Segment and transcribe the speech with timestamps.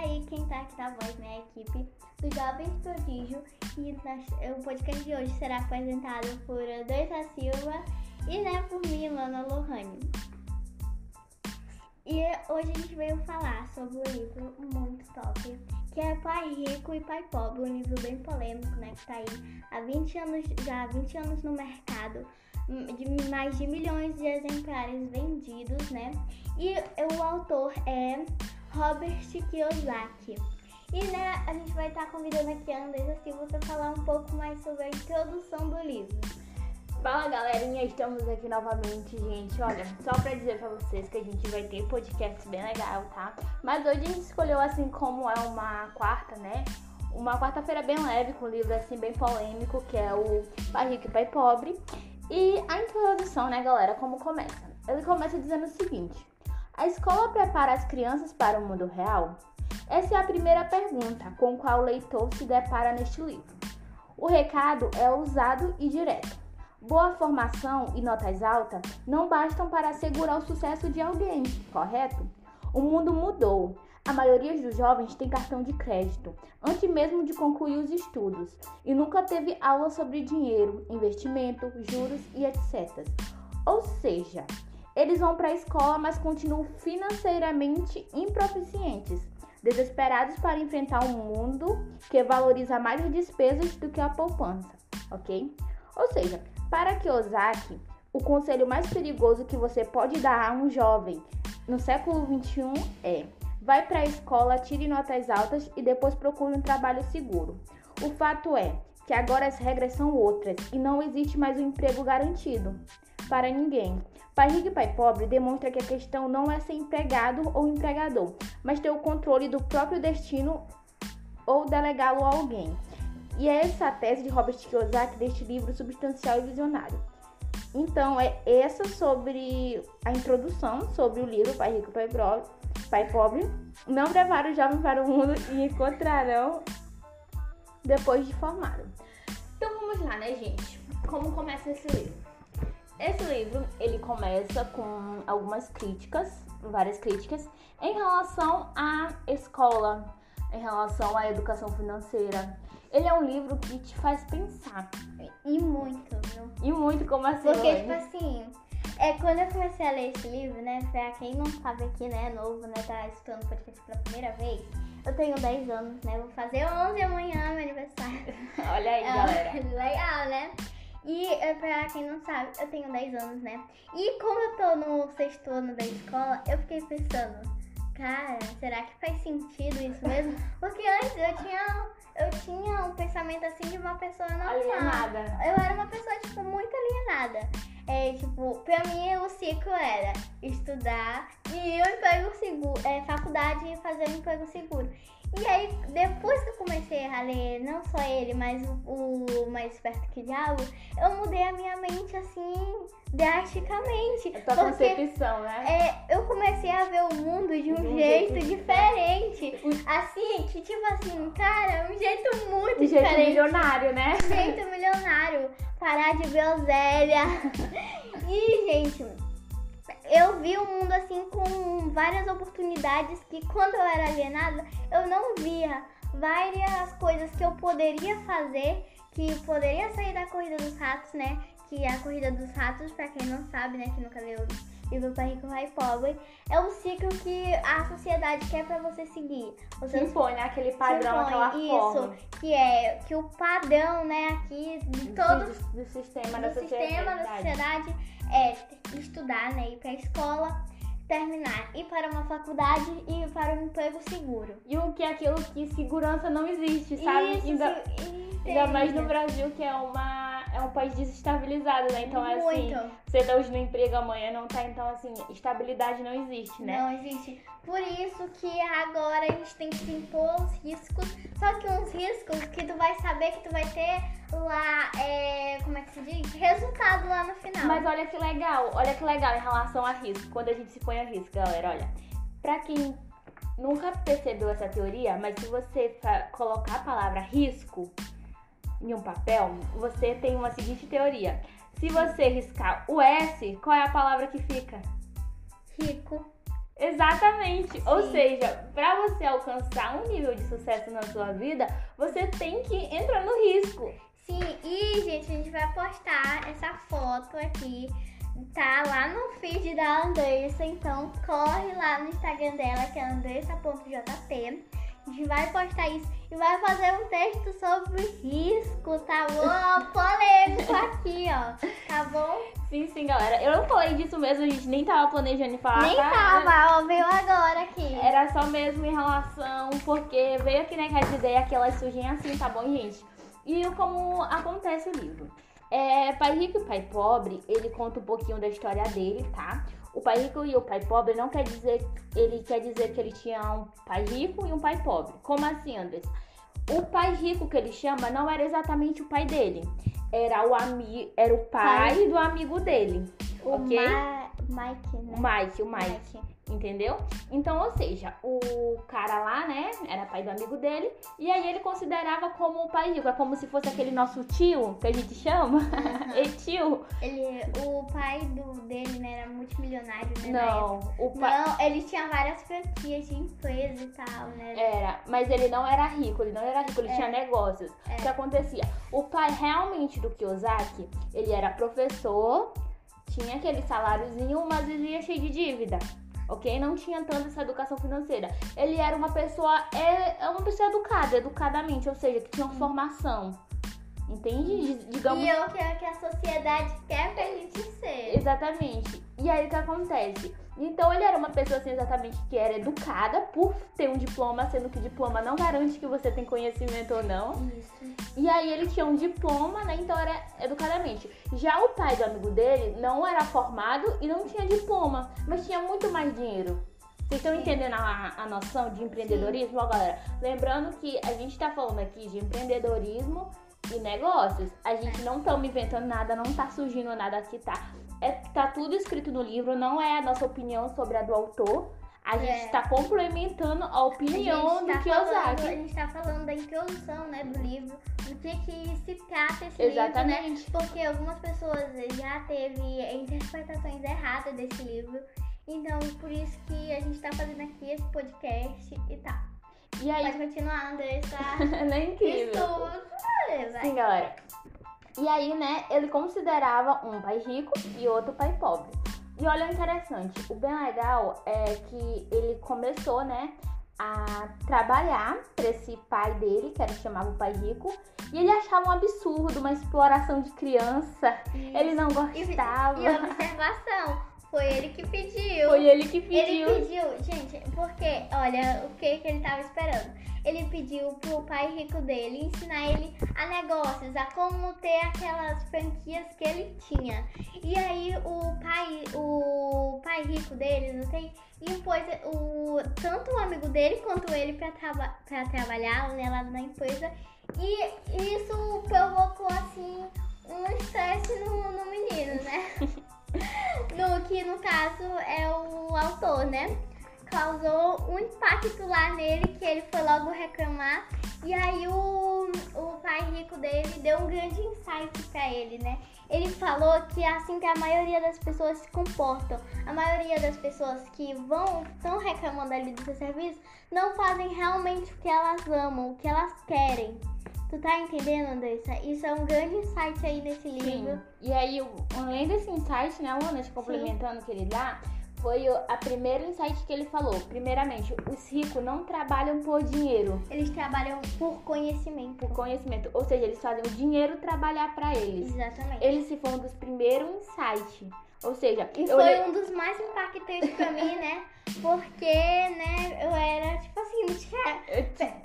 [0.00, 1.28] Aí, quem tá aqui na voz, né?
[1.28, 1.86] A equipe
[2.22, 3.42] do Jovens Prodígio.
[3.76, 7.84] E o podcast de hoje será apresentado por Dois da Silva
[8.26, 10.00] e né, por mim, Lana Lohane.
[12.06, 15.60] E hoje a gente veio falar sobre um livro muito top,
[15.92, 18.92] que é Pai Rico e Pai Pobre, um livro bem polêmico, né?
[18.96, 22.26] Que tá aí há 20 anos, já há 20 anos no mercado,
[22.70, 26.10] hum, de mais de milhões de exemplares vendidos, né?
[26.58, 26.74] E
[27.14, 28.24] o autor é
[28.74, 29.20] Robert
[29.50, 30.36] Kiyosaki.
[30.92, 34.34] E né, a gente vai estar convidando aqui a Andressa Silva para falar um pouco
[34.34, 36.18] mais sobre a introdução do livro.
[37.02, 39.62] Fala galerinha, estamos aqui novamente, gente.
[39.62, 43.34] Olha, só pra dizer pra vocês que a gente vai ter podcast bem legal, tá?
[43.62, 46.64] Mas hoje a gente escolheu assim como é uma quarta, né?
[47.14, 51.06] Uma quarta-feira bem leve, com um livro assim bem polêmico, que é o Pai Rico
[51.06, 51.80] e Pai Pobre.
[52.30, 54.70] E a introdução, né, galera, como começa?
[54.86, 56.29] Ele começa dizendo o seguinte:
[56.74, 59.36] A escola prepara as crianças para o mundo real?
[59.88, 63.54] Essa é a primeira pergunta com qual o leitor se depara neste livro.
[64.16, 66.38] O recado é ousado e direto.
[66.80, 72.26] Boa formação e notas altas não bastam para assegurar o sucesso de alguém, correto?
[72.72, 73.76] O mundo mudou.
[74.08, 78.94] A maioria dos jovens tem cartão de crédito, antes mesmo de concluir os estudos, e
[78.94, 83.06] nunca teve aula sobre dinheiro, investimento, juros e etc.
[83.66, 84.46] Ou seja,
[84.94, 89.20] eles vão para a escola, mas continuam financeiramente improficientes,
[89.62, 94.70] desesperados para enfrentar um mundo que valoriza mais as despesas do que a poupança,
[95.10, 95.54] ok?
[95.96, 97.80] Ou seja, para Kiyosaki,
[98.12, 101.22] o conselho mais perigoso que você pode dar a um jovem
[101.68, 102.72] no século XXI
[103.04, 103.26] é:
[103.62, 107.60] vai para a escola, tire notas altas e depois procure um trabalho seguro.
[108.02, 108.74] O fato é
[109.06, 112.78] que agora as regras são outras e não existe mais um emprego garantido
[113.30, 114.02] para ninguém.
[114.34, 118.34] Pai rico e pai pobre demonstra que a questão não é ser empregado ou empregador,
[118.62, 120.66] mas ter o controle do próprio destino
[121.46, 122.76] ou delegá-lo a alguém.
[123.38, 127.00] E é essa a tese de Robert Kiyosaki deste livro substancial e visionário.
[127.72, 132.08] Então, é essa sobre a introdução sobre o livro Pai Rico, Pai,
[132.90, 133.48] Pai Pobre.
[133.86, 136.62] Não prepara o jovem para o mundo e encontrarão
[137.84, 138.82] depois de formado.
[139.56, 140.80] Então, vamos lá, né, gente?
[141.06, 142.29] Como começa esse livro?
[143.00, 146.30] Esse livro, ele começa com algumas críticas,
[146.60, 147.48] várias críticas,
[147.80, 150.14] em relação à escola,
[150.52, 152.58] em relação à educação financeira,
[152.92, 154.90] ele é um livro que te faz pensar.
[155.46, 156.50] E muito, viu?
[156.62, 157.44] E muito como assim.
[157.44, 158.46] Porque, tipo assim,
[158.98, 162.30] é, quando eu comecei a ler esse livro, né, pra quem não sabe aqui, né,
[162.30, 164.60] novo, né, tá escutando o podcast pela primeira vez,
[165.06, 168.34] eu tenho 10 anos, né, vou fazer 11 amanhã, meu aniversário.
[168.58, 169.52] Olha aí, É, galera.
[169.72, 170.50] Legal, né?
[171.04, 173.62] E é, pra quem não sabe, eu tenho 10 anos, né?
[173.94, 177.40] E como eu tô no sexto ano da escola, eu fiquei pensando,
[177.94, 180.34] cara, será que faz sentido isso mesmo?
[180.60, 184.48] Porque antes eu tinha, eu tinha um pensamento assim de uma pessoa normal.
[184.48, 185.18] Alienada.
[185.44, 187.48] Eu era uma pessoa, tipo, muito alienada.
[187.86, 190.12] É, tipo, pra mim o ciclo era
[190.42, 194.88] estudar e um emprego seguro, é, faculdade e fazer um emprego seguro.
[195.38, 199.72] E aí, depois que eu comecei a ler, não só ele, mas o, o Mais
[199.72, 200.62] Esperto que o Diabo,
[201.00, 204.28] eu mudei a minha mente, assim, drasticamente.
[204.28, 205.64] A tua porque concepção, né?
[206.08, 209.82] é, eu comecei a ver o mundo de um, De um jeito, jeito diferente.
[209.86, 213.28] Assim, que tipo assim, cara, um jeito muito jeito diferente.
[213.28, 214.18] milionário, né?
[214.26, 215.50] Jeito milionário.
[215.78, 217.22] Parar de groselha.
[218.32, 219.04] E, gente,
[220.10, 225.34] eu vi o mundo assim com várias oportunidades que quando eu era alienada, eu não
[225.36, 225.82] via
[226.14, 231.38] várias coisas que eu poderia fazer, que poderia sair da corrida dos ratos, né?
[231.68, 235.12] Que a corrida dos ratos, pra quem não sabe, né, que nunca leu o livro
[235.12, 236.18] Pai Rico, Pai Pobre,
[236.50, 239.54] é o ciclo que a sociedade quer pra você seguir.
[239.78, 240.42] Você Que impõe, né?
[240.42, 242.16] Aquele padrão, impõe aquela isso, forma.
[242.40, 247.14] que é que o padrão, né, aqui de todos do, do sistema da do sistema
[247.14, 247.94] da sociedade.
[248.32, 248.56] É
[248.98, 250.64] estudar, né, ir pra escola,
[251.06, 254.54] terminar, ir para uma faculdade e ir para um emprego seguro.
[254.66, 257.38] E o que é aquilo que segurança não existe, sabe?
[257.38, 259.04] Isso, ainda, sim, ainda mais no?
[259.04, 262.04] Brasil, que é uma é um país desestabilizado, né?
[262.06, 262.90] Então, assim, Muito.
[263.06, 266.78] você tá hoje no emprego, amanhã não tá, então, assim, estabilidade não existe, né?
[266.78, 267.40] Não existe.
[267.64, 271.06] Por isso que agora a gente tem que se impor os riscos.
[272.00, 274.02] Riscos que tu vai saber que tu vai ter
[274.32, 276.32] lá, é, como é que se diz?
[276.32, 277.66] Resultado lá no final.
[277.66, 280.80] Mas olha que legal, olha que legal em relação a risco, quando a gente se
[280.80, 281.90] põe a risco, galera, olha.
[282.40, 282.96] Pra quem
[283.58, 285.94] nunca percebeu essa teoria, mas se você
[286.32, 287.92] colocar a palavra risco
[288.80, 291.38] em um papel, você tem uma seguinte teoria.
[291.78, 294.80] Se você riscar o S, qual é a palavra que fica?
[295.78, 296.24] Rico.
[296.80, 297.82] Exatamente.
[297.86, 298.12] Ou Sim.
[298.12, 301.66] seja, pra você alcançar um nível de sucesso na sua vida,
[301.96, 303.92] você tem que entrar no risco.
[304.24, 307.88] Sim, e gente, a gente vai postar essa foto aqui.
[308.54, 314.64] Tá lá no feed da Andressa, então corre lá no Instagram dela, que é andressa.jp.
[315.06, 319.86] A gente vai postar isso e vai fazer um texto sobre risco, tá bom?
[319.92, 321.54] Polêmico aqui, ó.
[321.88, 322.38] Tá bom?
[322.68, 323.42] Sim, sim, galera.
[323.42, 325.82] Eu não falei disso mesmo, a gente nem tava planejando falar.
[325.82, 326.10] Nem tá?
[326.10, 327.98] tava, ó, veio agora aqui.
[328.00, 332.08] Era só mesmo em relação, porque veio aqui na casa de ideia que elas surgem
[332.08, 333.04] assim, tá bom, gente?
[333.44, 335.30] E como acontece o livro.
[335.70, 339.64] É, pai rico e pai pobre, ele conta um pouquinho da história dele, tá?
[339.94, 341.84] O pai rico e o pai pobre não quer dizer,
[342.14, 345.12] ele quer dizer que ele tinha um pai rico e um pai pobre.
[345.22, 346.04] Como assim, Andres?
[346.70, 349.62] O pai rico que ele chama não era exatamente o pai dele.
[350.12, 352.08] Era o ami, era o pai, Pai.
[352.08, 353.04] do amigo dele.
[353.44, 353.76] O ok?
[353.80, 354.19] Ma-
[354.50, 355.14] Mike, né?
[355.16, 356.20] O Mike, o Mike.
[356.50, 356.96] Entendeu?
[357.30, 361.60] Então, ou seja, o cara lá, né, era pai do amigo dele, e aí ele
[361.60, 365.14] considerava como o pai rico, é como se fosse aquele nosso tio, que a gente
[365.14, 365.60] chama,
[366.20, 366.84] e tio.
[367.00, 370.28] Ele, o pai do, dele, né, era multimilionário, né?
[370.42, 374.54] Não, o pai Não, ele tinha várias franquias de empresa e tal, né?
[374.58, 376.94] era, mas ele não era rico, ele não era rico, ele É.
[376.96, 377.70] tinha negócios.
[377.70, 378.64] O que acontecia?
[378.90, 382.52] O pai realmente do Kiyosaki, ele era professor,
[383.10, 385.78] tinha aquele saláriozinho, mas ele ia cheio de dívida.
[386.28, 386.60] Ok?
[386.60, 388.28] Não tinha tanto essa educação financeira.
[388.56, 392.54] Ele era uma pessoa, é, é uma pessoa educada, educadamente, ou seja, que tinha uma
[392.54, 393.36] formação.
[394.10, 394.74] Entende?
[394.74, 398.16] D- Digamos E é o que, que a sociedade quer pra gente ser.
[398.18, 399.02] Exatamente.
[399.18, 400.34] E aí o que acontece?
[400.58, 404.68] Então ele era uma pessoa assim exatamente que era educada por ter um diploma, sendo
[404.68, 407.48] que diploma não garante que você tem conhecimento ou não.
[407.56, 407.94] Isso.
[408.16, 409.76] E aí ele tinha um diploma, né?
[409.80, 411.08] Então era educadamente.
[411.34, 415.60] Já o pai do amigo dele não era formado e não tinha diploma, mas tinha
[415.62, 416.62] muito mais dinheiro.
[417.08, 417.40] Vocês estão Sim.
[417.40, 419.98] entendendo a, a noção de empreendedorismo, ó, galera?
[420.20, 423.30] Lembrando que a gente tá falando aqui de empreendedorismo
[423.74, 424.50] e negócios.
[424.64, 427.54] A gente não estamos inventando nada, não tá surgindo nada aqui, tá?
[428.00, 431.70] É, tá tudo escrito no livro, não é a nossa opinião sobre a do autor.
[432.02, 432.48] A gente É.
[432.48, 435.12] tá complementando a A opinião do tá Kiyosaki.
[435.12, 437.76] falando, a gente tá falando da introdução, né, do livro,
[438.08, 439.88] do que que se trata esse livro, né?
[439.88, 440.50] Exatamente.
[440.50, 441.62] Porque algumas pessoas
[441.94, 442.60] já teve
[442.94, 444.98] interpretações erradas desse livro.
[445.46, 449.22] Então, por isso que a gente tá fazendo aqui esse podcast e tá.
[449.82, 451.18] E aí, Pode continuar, Andressa.
[451.68, 452.32] não é incrível.
[452.34, 453.62] Isso, vai.
[453.62, 454.16] Sim, galera.
[454.98, 458.70] E aí, né, ele considerava um pai rico e outro pai pobre.
[459.18, 463.32] E olha o interessante, o bem legal é que ele começou, né,
[463.78, 467.72] a trabalhar para esse pai dele, que era chamava o pai rico,
[468.12, 471.16] e ele achava um absurdo, uma exploração de criança.
[471.34, 472.80] Ele não E, gostava.
[472.80, 475.48] e observação, foi ele que pediu.
[475.48, 476.48] Foi ele que pediu.
[476.48, 479.90] Ele pediu, gente, porque, olha, o que, que ele tava esperando?
[480.24, 486.06] Ele pediu pro pai rico dele ensinar ele a negócios, a como ter aquelas franquias
[486.16, 487.04] que ele tinha.
[487.42, 493.48] E aí o pai, o pai rico dele, não tem, impôs o, tanto o amigo
[493.48, 496.92] dele quanto ele pra, traba, pra trabalhar né, lá na empresa.
[497.38, 497.64] E
[498.14, 499.86] isso provocou assim
[500.28, 502.50] um estresse no, no menino, né?
[503.76, 506.56] no que no caso é o autor, né?
[507.06, 510.86] Causou um impacto lá nele que ele foi logo reclamar.
[511.24, 515.78] E aí o, o pai rico dele deu um grande insight pra ele, né?
[516.08, 519.38] Ele falou que é assim que a maioria das pessoas se comportam.
[519.66, 523.40] A maioria das pessoas que vão, estão reclamando ali do seu serviço,
[523.70, 527.00] não fazem realmente o que elas amam, o que elas querem.
[527.50, 528.74] Tu tá entendendo, Andressa?
[528.84, 530.92] Isso é um grande insight aí nesse livro.
[530.92, 531.00] Sim.
[531.20, 531.60] E aí,
[531.96, 534.80] além desse insight, né, Luana, te complementando o que ele dá,
[535.20, 537.18] foi o a primeiro insight que ele falou.
[537.28, 542.24] Primeiramente, os ricos não trabalham por dinheiro, Eles trabalham por conhecimento.
[542.26, 542.88] por conhecimento.
[542.94, 545.34] Ou seja, eles fazem o dinheiro trabalhar para eles.
[545.34, 545.84] Exatamente.
[545.84, 547.88] Esse se foi um dos primeiros insights.
[548.22, 551.22] Ou seja, E foi le- um dos mais impactantes pra mim, né?
[551.62, 554.62] Porque, né, eu era tipo assim, não tinha.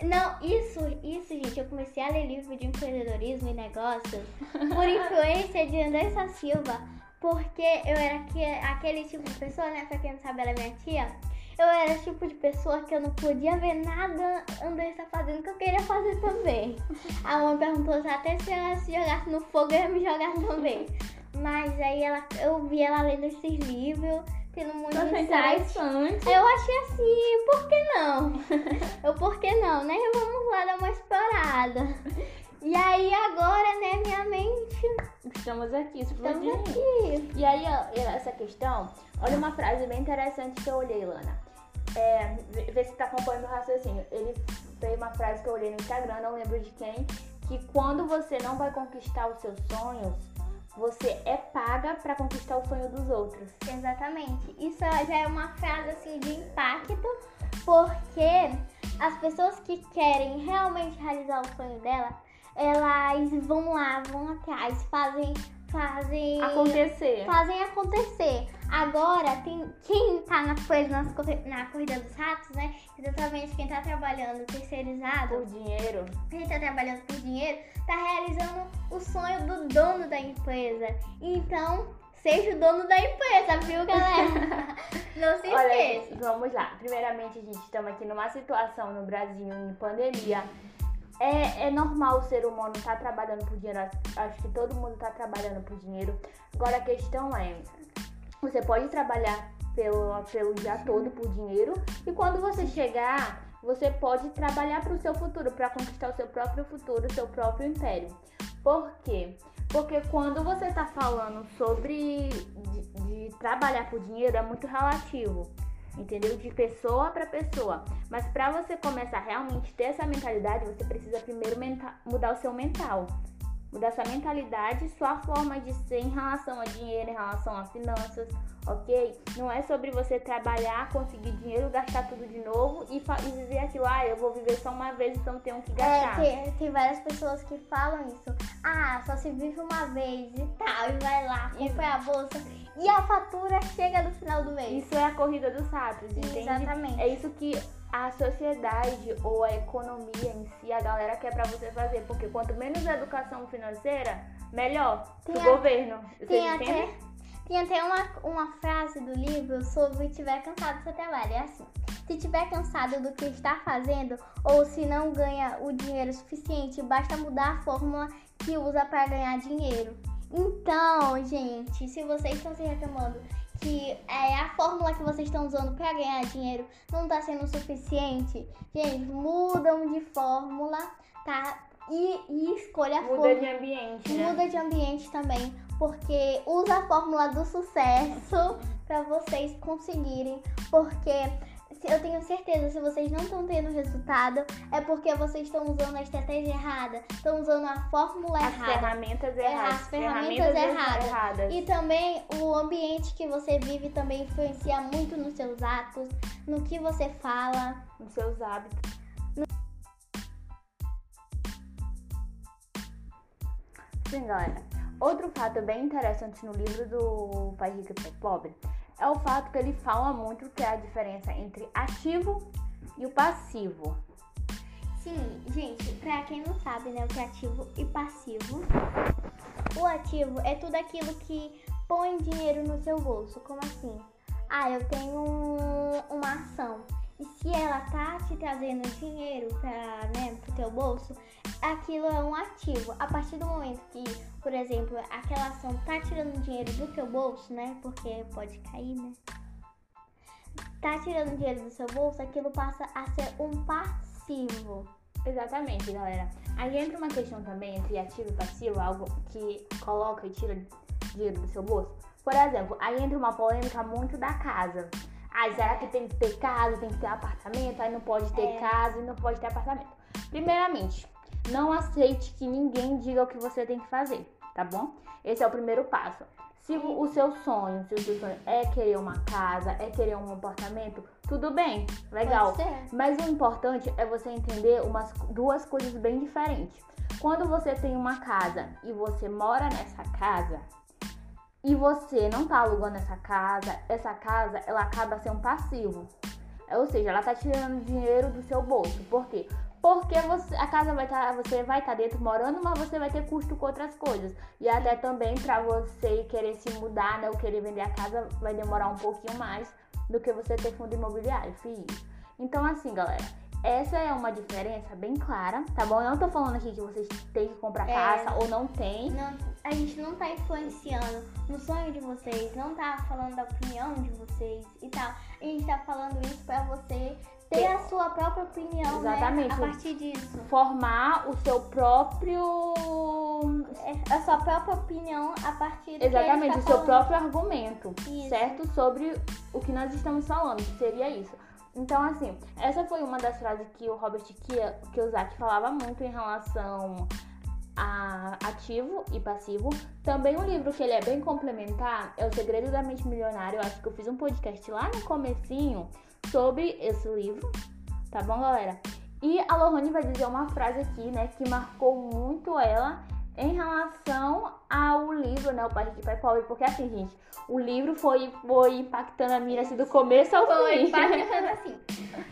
[0.04, 5.68] Não, isso, isso, gente, eu comecei a ler livro de empreendedorismo e negócios por influência
[5.68, 6.82] de Andressa Silva,
[7.20, 9.86] porque eu era aque- aquele tipo de pessoa, né?
[9.88, 11.08] Pra quem não sabe, ela é minha tia.
[11.58, 15.50] Eu era o tipo de pessoa que eu não podia ver nada Andressa fazendo que
[15.50, 16.76] eu queria fazer também.
[17.24, 20.34] A mãe perguntou se até se ela se jogasse no fogo eu ia me jogar
[20.48, 20.86] também.
[21.42, 24.22] Mas aí ela, eu vi ela lendo esses livros,
[24.54, 25.62] tendo muito Nossa, insight.
[25.62, 26.30] interessante.
[26.30, 28.34] Eu achei assim, por que não?
[29.04, 29.96] eu, por que não, né?
[30.14, 31.88] Vamos lá dar uma explorada.
[32.62, 34.76] E aí agora, né, minha mente,
[35.36, 36.56] Estamos aqui, estamos explodindo.
[36.72, 37.32] aqui.
[37.36, 37.64] E aí,
[38.16, 38.90] essa questão,
[39.22, 41.40] olha uma frase bem interessante que eu olhei, Lana.
[41.96, 42.36] é,
[42.72, 44.06] ver se tá acompanhando o raciocínio.
[44.12, 44.34] Ele
[44.80, 47.06] fez uma frase que eu olhei no Instagram, não lembro de quem,
[47.48, 50.14] que quando você não vai conquistar os seus sonhos,
[50.78, 53.50] você é paga para conquistar o sonho dos outros.
[53.68, 54.56] Exatamente.
[54.60, 56.98] Isso já é uma frase assim de impacto,
[57.64, 58.52] porque
[59.00, 62.10] as pessoas que querem realmente realizar o sonho dela,
[62.56, 65.34] elas vão lá, vão atrás, fazem
[65.76, 67.26] fazem acontecer.
[67.26, 68.48] Fazem acontecer.
[68.72, 72.74] Agora, tem quem tá na, nas, na corrida dos ratos, né?
[72.98, 75.36] Exatamente quem tá trabalhando terceirizado.
[75.36, 76.06] Por dinheiro.
[76.30, 80.88] Quem tá trabalhando por dinheiro, tá realizando o sonho do dono da empresa.
[81.22, 84.76] Então, seja o dono da empresa, viu, galera?
[85.16, 86.16] Não se esqueça.
[86.20, 86.76] Vamos lá.
[86.80, 90.44] Primeiramente, a gente estamos aqui numa situação no Brasil em pandemia
[91.20, 93.80] é, é normal o ser humano estar tá trabalhando por dinheiro.
[94.16, 96.20] Acho que todo mundo está trabalhando por dinheiro.
[96.54, 97.62] Agora a questão é:
[98.42, 101.74] você pode trabalhar pelo, pelo dia todo por dinheiro
[102.06, 106.28] e quando você chegar, você pode trabalhar para o seu futuro, para conquistar o seu
[106.28, 108.16] próprio futuro, o seu próprio império.
[108.64, 109.38] Por quê?
[109.70, 115.52] Porque quando você está falando sobre de, de trabalhar por dinheiro, é muito relativo
[115.98, 116.38] entendeu?
[116.38, 117.84] De pessoa para pessoa.
[118.10, 121.56] Mas para você começar a realmente ter essa mentalidade, você precisa primeiro
[122.06, 123.08] mudar o seu mental.
[123.72, 128.30] Mudar sua mentalidade, sua forma de ser em relação a dinheiro, em relação a finanças,
[128.66, 129.20] ok?
[129.36, 133.86] Não é sobre você trabalhar, conseguir dinheiro, gastar tudo de novo e, e viver aquilo,
[133.86, 136.24] ah, eu vou viver só uma vez, então tenho que gastar.
[136.24, 138.36] É, tem, tem várias pessoas que falam isso.
[138.64, 142.40] Ah, só se vive uma vez e tal, e vai lá, compra a bolsa
[142.78, 144.86] e a fatura chega no final do mês.
[144.86, 146.40] Isso é a corrida dos ratos, entende?
[146.40, 147.02] Exatamente.
[147.02, 147.54] É isso que
[147.92, 152.02] a sociedade ou a economia em si, a galera quer para você fazer.
[152.02, 155.44] Porque quanto menos educação financeira, melhor tem o a...
[155.44, 156.00] governo.
[156.28, 156.90] Tem até,
[157.48, 161.34] tem até uma, uma frase do livro sobre tiver cansado do seu trabalho.
[161.34, 161.66] É assim.
[162.06, 167.18] Se tiver cansado do que está fazendo ou se não ganha o dinheiro suficiente, basta
[167.18, 169.98] mudar a fórmula que usa para ganhar dinheiro.
[170.32, 173.20] Então, gente, se vocês estão se reclamando
[173.62, 178.48] que é, a fórmula que vocês estão usando para ganhar dinheiro não está sendo suficiente,
[178.74, 180.78] gente, mudam de fórmula,
[181.26, 181.66] tá?
[181.90, 183.40] E, e escolha a Muda fórmula.
[183.40, 184.14] de ambiente.
[184.14, 184.30] Né?
[184.30, 191.12] Muda de ambiente também, porque usa a fórmula do sucesso para vocês conseguirem, porque
[191.84, 196.02] eu tenho certeza, se vocês não estão tendo resultado, é porque vocês estão usando a
[196.02, 198.74] estratégia errada, estão usando a fórmula as errada.
[198.74, 199.76] Ferramentas erradas.
[199.76, 201.06] As ferramentas, ferramentas erradas.
[201.06, 201.54] erradas.
[201.54, 206.10] E também o ambiente que você vive também influencia muito nos seus atos,
[206.48, 209.06] no que você fala, nos seus hábitos.
[214.10, 214.62] Sim, galera.
[215.00, 218.56] Outro fato bem interessante no livro do Pai Rico e Pai Pobre
[219.00, 222.42] é o fato que ele fala muito que é a diferença entre ativo
[222.98, 223.98] e o passivo.
[225.04, 228.62] Sim, gente, pra quem não sabe, né, o que é ativo e passivo.
[229.80, 233.40] O ativo é tudo aquilo que põe dinheiro no seu bolso.
[233.42, 233.96] Como assim?
[234.50, 235.24] Ah, eu tenho
[236.10, 236.82] uma ação.
[237.20, 241.16] E se ela tá te trazendo dinheiro para né, pro teu bolso,
[241.62, 242.94] aquilo é um ativo.
[243.00, 244.04] A partir do momento que,
[244.42, 247.78] por exemplo, aquela ação tá tirando dinheiro do teu bolso, né?
[247.82, 249.14] Porque pode cair, né?
[250.82, 254.86] Tá tirando dinheiro do seu bolso, aquilo passa a ser um passivo.
[255.26, 256.30] Exatamente, galera.
[256.58, 260.56] Aí entra uma questão também entre ativo e passivo, algo que coloca e tira
[261.14, 261.96] dinheiro do seu bolso.
[262.24, 264.90] Por exemplo, aí entra uma polêmica muito da casa.
[265.38, 267.82] Ah, será que tem que ter casa, tem que ter apartamento?
[267.82, 268.58] Aí não pode ter é.
[268.58, 269.90] casa e não pode ter apartamento.
[270.30, 271.06] Primeiramente,
[271.52, 274.96] não aceite que ninguém diga o que você tem que fazer, tá bom?
[275.26, 276.24] Esse é o primeiro passo.
[276.62, 280.32] Se o seu sonho, se o seu sonho é querer uma casa, é querer um
[280.32, 282.56] apartamento, tudo bem, legal.
[282.94, 286.82] Mas o importante é você entender umas duas coisas bem diferentes.
[287.20, 290.62] Quando você tem uma casa e você mora nessa casa
[291.66, 296.08] e você não tá alugando essa casa, essa casa ela acaba sendo um passivo.
[296.72, 299.04] Ou seja, ela tá tirando dinheiro do seu bolso.
[299.10, 299.48] Por quê?
[299.86, 302.98] porque você, a casa vai estar, tá, você vai estar tá dentro morando, mas você
[302.98, 304.34] vai ter custo com outras coisas.
[304.60, 308.56] E até também para você querer se mudar, né, ou querer vender a casa, vai
[308.56, 309.72] demorar um pouquinho mais
[310.10, 311.86] do que você ter fundo imobiliário, filho.
[312.40, 313.24] Então assim, galera,
[313.66, 316.00] essa é uma diferença bem clara, tá bom?
[316.00, 319.10] Eu não tô falando aqui que vocês têm que comprar é, casa ou não tem.
[319.10, 323.96] Não, a gente não tá influenciando no sonho de vocês, não tá falando da opinião
[323.96, 325.12] de vocês e tal.
[325.42, 327.18] A gente tá falando isso pra você
[327.50, 329.50] ter a sua própria opinião, Exatamente.
[329.50, 329.56] Né?
[329.56, 330.38] A partir disso.
[330.48, 332.44] Formar o seu próprio.
[333.84, 338.30] É, a sua própria opinião a partir do Exatamente, tá o seu próprio argumento, isso.
[338.30, 338.68] certo?
[338.74, 339.16] Sobre
[339.52, 341.36] o que nós estamos falando, que seria isso.
[341.76, 344.24] Então, assim, essa foi uma das frases que o Robert
[344.94, 347.08] Kiyosaki falava muito em relação
[347.76, 349.70] a ativo e passivo.
[350.02, 353.58] Também um livro que ele é bem complementar é O Segredo da Mente Milionária.
[353.58, 355.90] Eu acho que eu fiz um podcast lá no comecinho
[356.32, 357.52] sobre esse livro,
[358.10, 358.80] tá bom, galera?
[359.22, 363.04] E a Lohane vai dizer uma frase aqui, né, que marcou muito ela
[363.38, 367.16] em relação ao livro, né, O Pai Rico e Pai Pobre, porque assim, gente,
[367.50, 370.84] o livro foi, foi impactando a minha assim, do começo ao Foi fim.
[370.88, 371.80] impactando assim.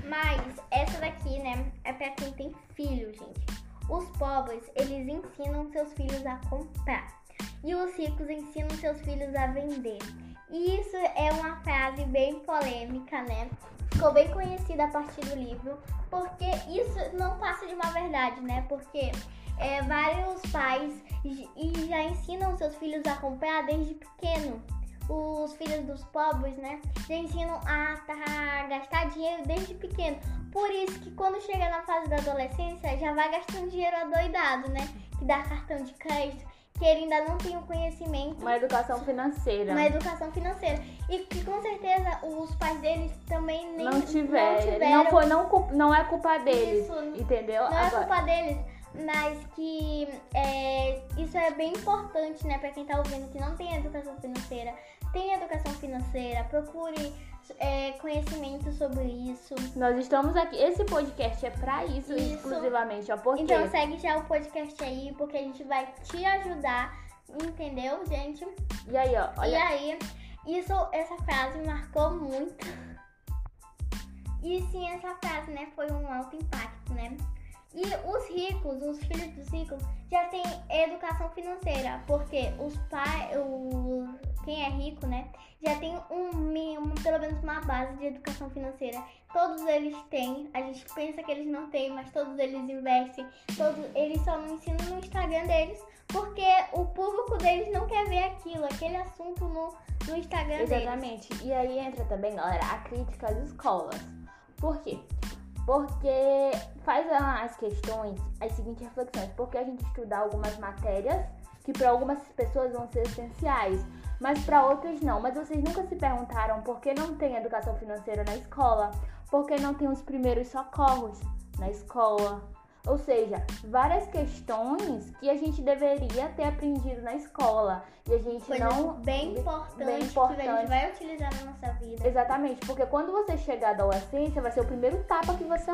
[0.07, 0.41] Mas
[0.71, 3.45] essa daqui, né, é pra quem tem filho, gente.
[3.89, 7.21] Os pobres, eles ensinam seus filhos a comprar.
[7.63, 9.99] E os ricos ensinam seus filhos a vender.
[10.53, 13.49] E isso é uma frase bem polêmica, né?
[13.91, 15.79] Ficou bem conhecida a partir do livro,
[16.11, 18.63] porque isso não passa de uma verdade, né?
[18.69, 19.11] Porque
[19.57, 20.93] é, vários pais
[21.25, 24.61] e já ensinam seus filhos a comprar desde pequeno.
[25.09, 26.79] Os filhos dos pobres, né?
[27.07, 30.19] Já ensinam a tá- gastar dinheiro desde pequeno.
[30.51, 34.87] Por isso que quando chega na fase da adolescência, já vai gastando dinheiro adoidado, né?
[35.17, 36.45] Que dá cartão de crédito,
[36.77, 39.71] que ele ainda não tem o conhecimento Uma educação financeira.
[39.71, 40.81] uma educação financeira.
[41.09, 44.55] E que com certeza os pais deles também nem não tiver.
[44.55, 45.05] não Não, tiveram.
[45.11, 46.85] foi, não, não é culpa deles.
[46.85, 47.63] Isso, entendeu?
[47.69, 48.57] Não é Agora- culpa deles,
[49.05, 53.75] mas que é, isso é bem importante, né, pra quem tá ouvindo que não tem
[53.75, 54.73] educação financeira.
[55.11, 57.13] Tem educação financeira, procure
[57.59, 59.55] é, conhecimento sobre isso.
[59.75, 60.55] Nós estamos aqui.
[60.55, 62.35] Esse podcast é pra isso, Isso.
[62.35, 63.17] exclusivamente, ó.
[63.17, 66.93] Porque Então segue já o podcast aí, porque a gente vai te ajudar,
[67.43, 68.45] entendeu, gente?
[68.87, 69.63] E aí, ó, E olha.
[69.65, 69.99] aí,
[70.45, 72.65] isso, essa frase marcou muito.
[74.43, 77.15] E sim, essa frase, né, foi um alto impacto, né?
[77.73, 83.82] E os ricos, os filhos dos ricos, já têm educação financeira, porque os pais, o,
[84.43, 85.27] quem é rico, né,
[85.61, 89.01] já tem um mínimo, pelo menos uma base de educação financeira.
[89.31, 93.25] Todos eles têm, a gente pensa que eles não têm, mas todos eles investem,
[93.57, 98.25] todos eles só não ensinam no Instagram deles, porque o público deles não quer ver
[98.25, 99.73] aquilo, aquele assunto no,
[100.07, 100.71] no Instagram deles.
[100.71, 101.43] Exatamente.
[101.43, 103.99] E aí entra também, galera, a crítica às escolas.
[104.57, 104.99] Por quê?
[105.65, 106.51] Porque
[106.83, 109.31] faz as questões, as seguintes reflexões.
[109.35, 111.25] Porque a gente estuda algumas matérias
[111.63, 113.83] que para algumas pessoas vão ser essenciais,
[114.23, 115.19] mas para outras não.
[115.19, 118.89] Mas vocês nunca se perguntaram por que não tem educação financeira na escola?
[119.29, 121.19] Por que não tem os primeiros socorros
[121.59, 122.41] na escola?
[122.87, 128.45] Ou seja, várias questões que a gente deveria ter aprendido na escola e a gente
[128.45, 130.41] Coisas não bem importantes bem que a importante.
[130.41, 132.07] gente vai utilizar na nossa vida.
[132.07, 135.71] Exatamente, porque quando você chegar à adolescência, vai ser o primeiro tapa que você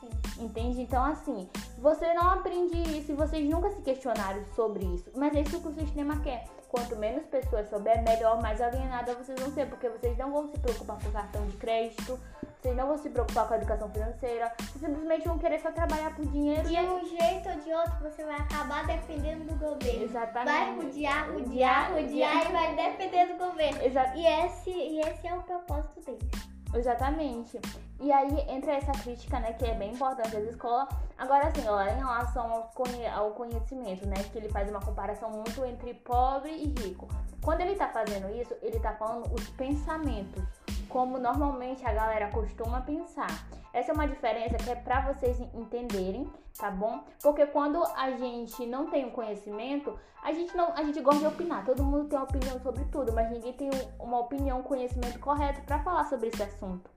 [0.00, 0.44] Sim.
[0.44, 0.82] entende.
[0.82, 5.10] Então, assim, você não aprende isso e vocês nunca se questionaram sobre isso.
[5.14, 6.44] Mas é isso que o sistema quer.
[6.74, 10.58] Quanto menos pessoas souber, melhor, mais alienada vocês vão ser, porque vocês não vão se
[10.58, 12.18] preocupar com cartão de crédito,
[12.60, 16.12] vocês não vão se preocupar com a educação financeira, vocês simplesmente vão querer só trabalhar
[16.16, 20.02] por dinheiro De e um jeito ou de outro, você vai acabar dependendo do governo.
[20.02, 20.50] Exatamente.
[20.52, 23.80] Vai rodear, rodear, rodear e vai depender do governo.
[23.80, 26.28] Exa- E esse, e esse é o propósito dele.
[26.74, 27.60] Exatamente.
[28.04, 30.86] E aí entra essa crítica, né, que é bem importante das escolas.
[31.16, 35.30] Agora sim, ó, em relação ao, conhe- ao conhecimento, né, que ele faz uma comparação
[35.30, 37.08] muito entre pobre e rico.
[37.42, 40.42] Quando ele tá fazendo isso, ele tá falando os pensamentos,
[40.86, 43.30] como normalmente a galera costuma pensar.
[43.72, 47.00] Essa é uma diferença que é pra vocês entenderem, tá bom?
[47.22, 51.26] Porque quando a gente não tem o conhecimento, a gente não, a gente gosta de
[51.26, 51.64] opinar.
[51.64, 55.18] Todo mundo tem uma opinião sobre tudo, mas ninguém tem um- uma opinião, um conhecimento
[55.18, 56.90] correto pra falar sobre esse assunto.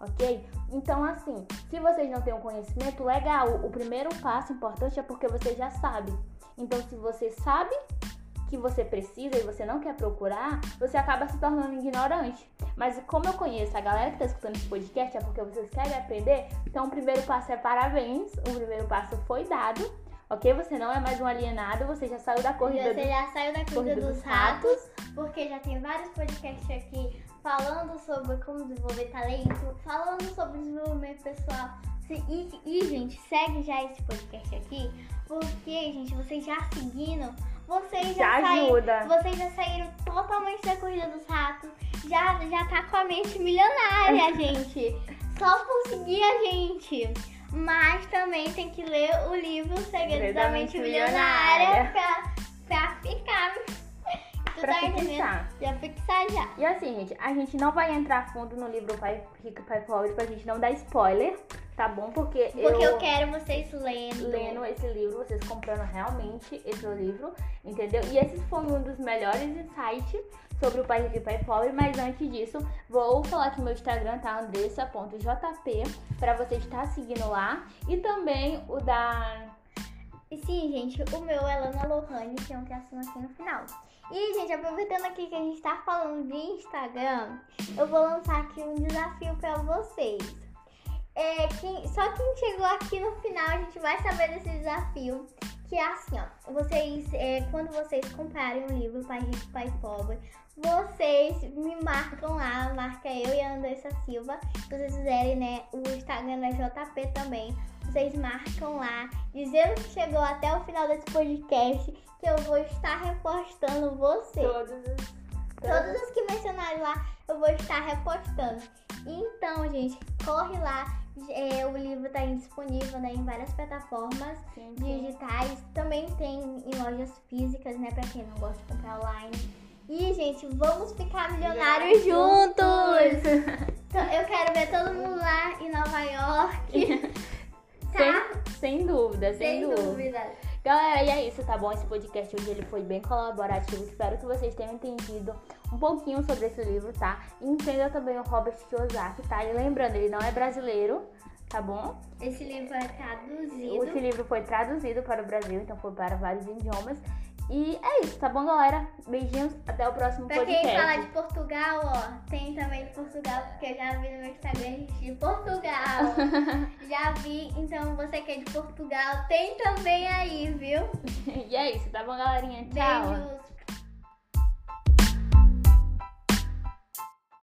[0.00, 0.48] Ok?
[0.72, 3.56] Então, assim, se vocês não têm um conhecimento, legal.
[3.64, 6.12] O primeiro passo importante é porque você já sabe.
[6.56, 7.74] Então, se você sabe
[8.50, 12.50] que você precisa e você não quer procurar, você acaba se tornando ignorante.
[12.76, 15.94] Mas como eu conheço a galera que está escutando esse podcast, é porque vocês querem
[15.94, 19.80] aprender, então o primeiro passo é parabéns, o primeiro passo foi dado,
[20.28, 20.52] ok?
[20.54, 23.02] Você não é mais um alienado, você já saiu da corrida Você do...
[23.02, 27.98] já saiu da corrida corrida dos dos ratos, porque já tem vários podcasts aqui falando
[27.98, 31.70] sobre como desenvolver talento, falando sobre desenvolvimento pessoal.
[32.28, 34.90] E, e, gente, segue já esse podcast aqui,
[35.28, 37.32] porque, gente, vocês já seguindo,
[37.68, 39.04] vocês já, Já saíram, ajuda.
[39.06, 41.70] vocês já saíram totalmente da corrida dos ratos,
[42.08, 44.96] já, já tá com a mente milionária, gente.
[45.38, 47.14] Só por seguir a gente.
[47.52, 52.34] Mas também tem que ler o livro Segredos da Mente Milionária pra,
[52.66, 53.79] pra ficar.
[54.60, 55.48] Pra tá fixar.
[55.60, 56.48] Já fixar já.
[56.58, 59.80] E assim, gente, a gente não vai entrar fundo no livro Pai Rico e Pai
[59.80, 61.38] Pobre pra gente não dar spoiler,
[61.76, 62.10] tá bom?
[62.10, 64.28] Porque, Porque eu, quero vocês lendo.
[64.28, 67.32] lendo esse livro, vocês comprando realmente esse livro,
[67.64, 68.02] entendeu?
[68.10, 70.20] E esse foi um dos melhores insights
[70.60, 74.18] sobre o pai rico e pai pobre, mas antes disso, vou falar que meu Instagram
[74.18, 75.82] tá andressa.jp
[76.18, 79.46] para você estar seguindo lá e também o da
[80.30, 83.64] E sim, gente, o meu é Lana Lohane, tem um tracinho aqui no final.
[84.12, 87.38] E, gente, aproveitando aqui que a gente tá falando de Instagram,
[87.76, 90.34] eu vou lançar aqui um desafio pra vocês.
[91.14, 95.26] É, quem, só quem chegou aqui no final, a gente vai saber desse desafio.
[95.68, 96.52] Que é assim, ó.
[96.52, 100.18] Vocês, é, quando vocês comprarem um livro Pai Rico, Pai Pobre,
[100.56, 104.40] vocês me marcam lá, marca eu e a Andressa Silva.
[104.56, 107.54] Se vocês fizerem, né, o Instagram da JP também.
[107.90, 113.02] Vocês marcam lá, dizendo que chegou até o final desse podcast, que eu vou estar
[113.02, 114.42] repostando você.
[114.42, 115.20] todos os.
[115.60, 118.62] Todos os que mencionarem lá, eu vou estar repostando.
[119.04, 121.00] Então, gente, corre lá.
[121.30, 125.00] É, o livro está disponível né, em várias plataformas Sim, sim.
[125.00, 125.58] digitais.
[125.74, 127.90] Também tem em lojas físicas, né?
[127.90, 129.36] Pra quem não gosta de comprar online.
[129.88, 133.66] E, gente, vamos ficar milionários juntos!
[133.88, 137.09] Então, eu quero ver todo mundo lá em Nova York.
[137.92, 138.26] tá?
[138.58, 139.82] Sem, sem dúvida, sem, Sem dúvida.
[139.82, 140.22] dúvida.
[140.62, 141.72] Galera, e é isso, tá bom?
[141.72, 143.82] Esse podcast hoje ele foi bem colaborativo.
[143.82, 145.34] Espero que vocês tenham entendido
[145.72, 147.20] um pouquinho sobre esse livro, tá?
[147.40, 149.42] E entenda também o Robert Kiyosaki, tá?
[149.44, 151.02] E lembrando, ele não é brasileiro,
[151.48, 151.98] tá bom?
[152.20, 153.84] Esse livro é traduzido.
[153.84, 156.98] Esse livro foi traduzido para o Brasil, então foi para vários idiomas.
[157.50, 158.86] E é isso, tá bom, galera?
[159.08, 160.68] Beijinhos, até o próximo Pra podcast.
[160.68, 164.30] quem fala de Portugal, ó, tem também de Portugal, porque eu já vi no meu
[164.30, 166.14] Instagram gente de Portugal.
[166.88, 170.88] já vi, então você que é de Portugal, tem também aí, viu?
[171.26, 172.68] e é isso, tá bom, galerinha?
[172.72, 173.10] Tchau.
[173.10, 173.49] Beijos